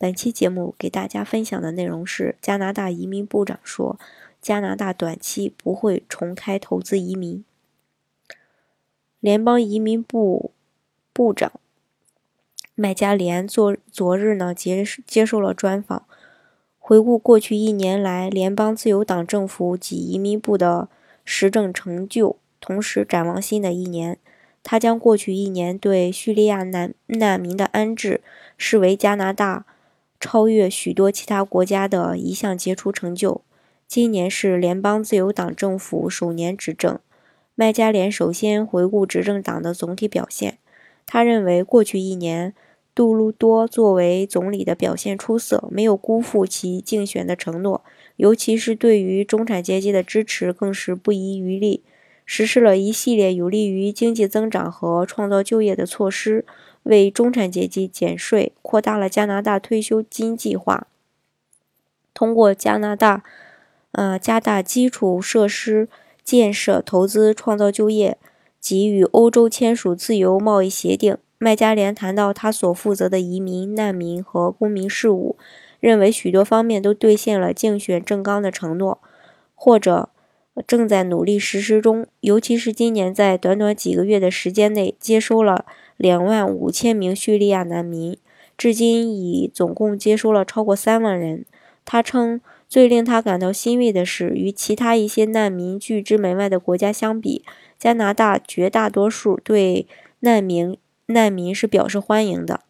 [0.00, 4.00] 本期节目给大家分享的内容是：加拿大移民部长说，
[4.40, 7.44] 加拿大短期不会重开投资移民。
[9.20, 10.52] 联邦移民部
[11.12, 11.52] 部长
[12.74, 16.06] 麦加连昨昨日呢接接受了专访，
[16.78, 20.88] 回顾过去一年来联邦自由党政府及移民部的
[21.26, 24.16] 施政成就，同时展望新的一年。
[24.62, 28.22] 他将过去一年对叙利亚难难民的安置
[28.56, 29.66] 视为加拿大。
[30.20, 33.40] 超越许多其他国家的一项杰出成就。
[33.88, 36.98] 今年是联邦自由党政府首年执政。
[37.54, 40.58] 麦加连首先回顾执政党的总体表现。
[41.06, 42.54] 他认为，过去一年，
[42.94, 47.82] 杜鲁多作为总理的表现出色，没有辜负其竞选的承诺，
[48.16, 51.82] 尤其是对于中产阶级的支持更是不遗余力，
[52.24, 56.44] 实施了一系列有利于经济增长和创造就业的措施。
[56.84, 60.86] 为中产阶级减税，扩大了加拿大退休金计划。
[62.12, 63.22] 通过加拿大，
[63.92, 65.88] 呃，加大基础设施
[66.22, 68.18] 建设投资，创造就业，
[68.58, 71.16] 及与欧洲签署自由贸易协定。
[71.38, 75.36] 麦加连谈到他所负责的移民、难民和公民事务，
[75.80, 79.00] 认为许多方面都兑现了竞选政纲的承诺，
[79.54, 80.10] 或者
[80.66, 82.06] 正在努力实施中。
[82.20, 85.64] 尤其是今年在短短几个月的时间内接收了。
[85.96, 88.16] 两万五千名叙利亚难民，
[88.56, 91.44] 至今已总共接收了超过三万人。
[91.84, 97.44] 他称，最令他感到欣慰的是，与其他一些难民拒之门外的国家相比，
[97.78, 99.86] 加拿大绝大多数对
[100.20, 102.60] 难民难民是表示欢迎的。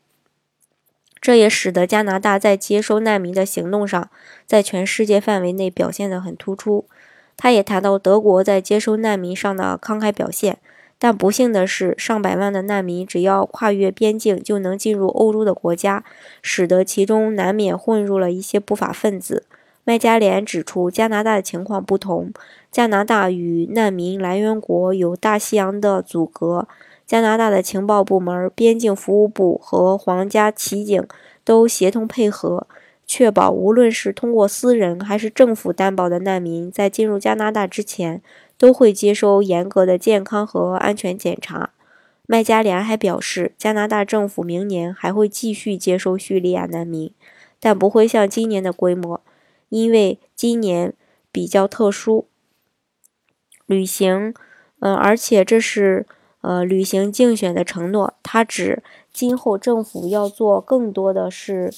[1.20, 4.10] 这也使得加拿大在接收难民的行动上，
[4.46, 6.86] 在全世界范围内表现得很突出。
[7.42, 10.58] 他也谈到德国在接收难民上的慷慨表现。
[10.98, 16.04] 但不幸的是，上百万的难民只要跨越边境就能进入欧洲的国家，
[16.42, 19.46] 使得其中难免混入了一些不法分子。
[19.84, 22.30] 麦加连指出，加拿大的情况不同，
[22.70, 26.68] 加拿大与难民来源国有大西洋的阻隔，
[27.06, 31.02] 加拿大的情报部门、边境服务部和皇家骑警
[31.44, 32.66] 都协同配合，
[33.10, 38.22] 确保无论是通过私人还是政府担保的难民，在进入加拿大之前。
[38.60, 41.70] 都会接受严格的健康和安全检查。
[42.26, 47.10] 麦加连还表示，加拿大政府明年还会继续接收叙利亚难民，
[47.58, 49.22] 但不会像今年的规模，
[49.70, 50.92] 因为今年
[51.32, 52.26] 比较特殊。
[53.64, 54.34] 旅行，
[54.80, 56.04] 嗯，而且这是
[56.42, 58.12] 呃旅行竞选的承诺。
[58.22, 61.72] 他指，今后政府要做更多的是，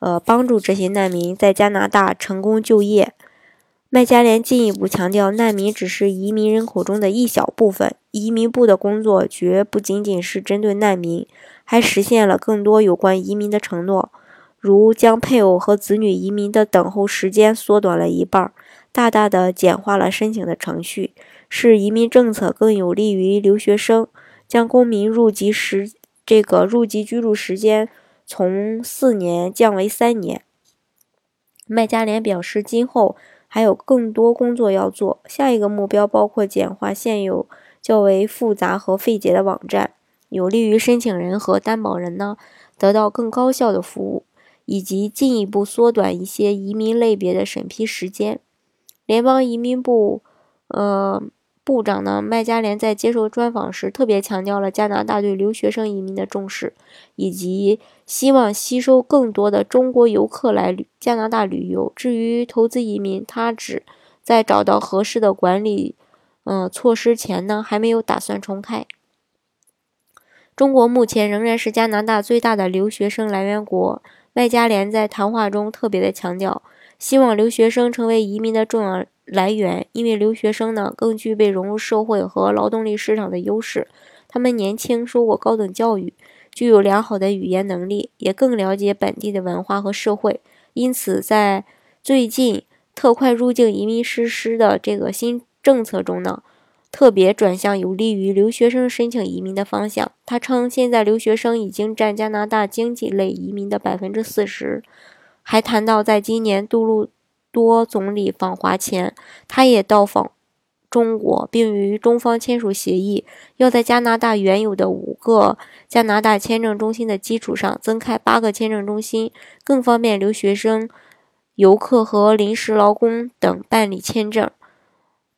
[0.00, 3.12] 呃，帮助这些难民在加拿大成功就业。
[3.90, 7.94] 麦加连进一步强调，难民只是移民人口中的一小部分。
[8.10, 11.26] 移民部的工作绝不仅仅是针对难民，
[11.64, 14.10] 还实现了更多有关移民的承诺，
[14.58, 18.52] 如将配偶和子女移民的等候时间缩短了一半，
[18.92, 21.12] 大大的简化了申请的程序，
[21.48, 24.06] 使移民政策更有利于留学生，
[24.46, 25.90] 将公民入籍时
[26.26, 27.88] 这个入籍居住时间
[28.28, 30.44] 从四年降为三年。
[31.66, 33.16] 麦加连表示，今后。
[33.50, 35.20] 还有更多工作要做。
[35.24, 37.48] 下一个目标包括简化现有
[37.80, 39.94] 较为复杂和费解的网站，
[40.28, 42.36] 有利于申请人和担保人呢
[42.76, 44.24] 得到更高效的服务，
[44.66, 48.38] 以及进一步缩短一些移民类别的审批时间。
[49.06, 50.20] 联邦移民部，
[50.66, 51.22] 呃。
[51.68, 56.72] 部长呢，麦加连在接受专访时特别强调了加拿大对留学生移民的重视，
[57.16, 61.92] 以及希望吸收更多的中国游客来加拿大旅游。
[61.94, 63.82] 至于投资移民，他指
[64.22, 65.94] 在找到合适的管理，
[66.44, 68.86] 嗯，措施前呢，还没有打算重开。
[70.56, 74.02] 中国目前仍然是加拿大最大的留学生来源国。
[74.32, 76.62] 麦加连在谈话中特别的强调，
[76.98, 79.04] 希望留学生成为移民的重要。
[79.30, 83.86] 来源，因为留学生呢更具备融入社会和劳动力市场的优势，
[84.26, 86.14] 他们年轻，受过高等教育，
[86.50, 90.40] 具有良好的语言能力，也更了解本地的文化和社会。
[90.72, 91.66] 因此，在
[92.02, 92.62] 最近
[92.94, 96.42] 特快入境移民实施的这个新政策中呢，
[96.90, 100.10] 特别转向有利于留学生申请移民的方向。
[100.24, 104.82] 他称，现在留学生已经占加拿大经济类移民的百分之四十。
[105.50, 107.08] 还谈到，在今年杜鲁。
[107.50, 109.14] 多总理访华前，
[109.48, 110.30] 他也到访
[110.90, 113.24] 中国，并与中方签署协议，
[113.56, 115.56] 要在加拿大原有的五个
[115.88, 119.32] 加拿大签证中心的基础上，增开八个签证中心，
[119.64, 120.90] 更方便留学生、
[121.54, 124.48] 游客和临时劳工等办理签证。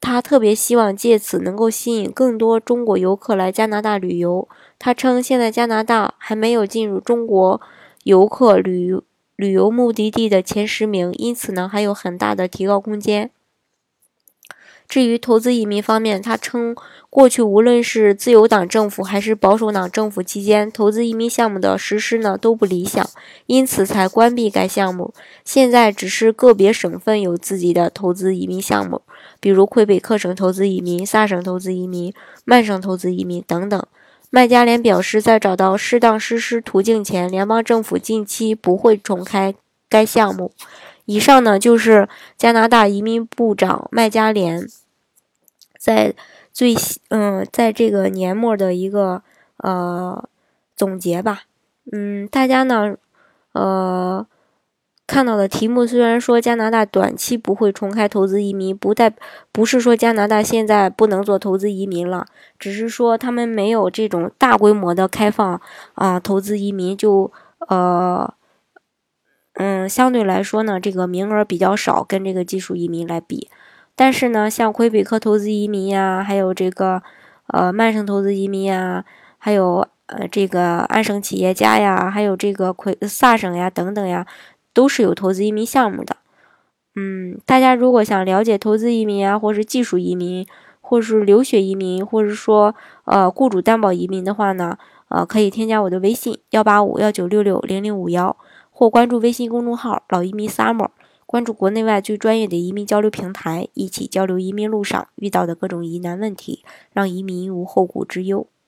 [0.01, 4.49] 他特别希望借此能够吸引更多中国游客来加拿大旅游。
[4.81, 7.61] 他称，现在加拿大还没有进入中国
[8.03, 9.05] 游客旅游
[9.41, 13.31] 旅游目的地的前十名，因此呢，还有很大的提高空间。
[14.87, 16.77] 至于投资移民方面，他称，
[17.09, 23.09] 过去无论是自由党政府还是保守党政府期间，投资移民项目的实施呢都不理想，
[23.47, 25.15] 因此才关闭该项目。
[25.43, 29.01] 现在只是个别省份有自己的投资移民项目，
[29.41, 32.13] 比如魁北克省投资移民、萨省投资移民、
[32.45, 33.83] 曼省投资移民等等。
[34.31, 39.55] 麦加连表示，在找到适当实施途径前，联邦政府近期不会重开
[39.89, 40.53] 该项目。
[41.05, 44.69] 以上呢就是加拿大移民部长麦加连
[45.77, 46.15] 在
[46.53, 46.77] 最
[47.09, 49.23] 嗯在这个年末的一个
[49.57, 50.29] 呃
[50.77, 51.43] 总结吧。
[51.91, 52.97] 嗯，大家呢
[53.53, 54.25] 呃
[55.11, 59.13] 看到的题目虽然说加拿大短期不会重开投资移民，不代
[59.51, 62.27] 不是说加拿大现在不能做投资移民了，
[62.61, 65.61] 只是说他们没有这种大规模的开放
[65.95, 67.33] 啊投资移民就
[67.69, 68.33] 呃。
[69.55, 73.51] 嗯，相对来说呢，这个名额比较少，跟这个技术移民来比。
[73.95, 77.03] 但是呢，像魁北克投资移民呀，还有这个
[77.49, 79.05] 呃曼省投资移民呀，
[79.37, 84.25] 还有呃这个安省企业家呀，还有这个魁萨省呀等等呀，
[84.81, 86.17] 都是有投资移民项目的。
[86.95, 90.47] 嗯，大家如果想了解投资移民啊，或是技术移民，
[90.81, 92.75] 或是留学移民，或者说
[93.05, 94.79] 呃雇主担保移民的话呢，
[95.11, 98.35] 呃可以添加我的微信幺八五幺九六六零零五幺。
[98.71, 100.89] 或关注微信公众号“老移民 summer”，
[101.27, 108.47] 关注国内外最专业的移民交流平台，一起交流移民路上遇到的各种疑难问题，让移民无后顾之忧。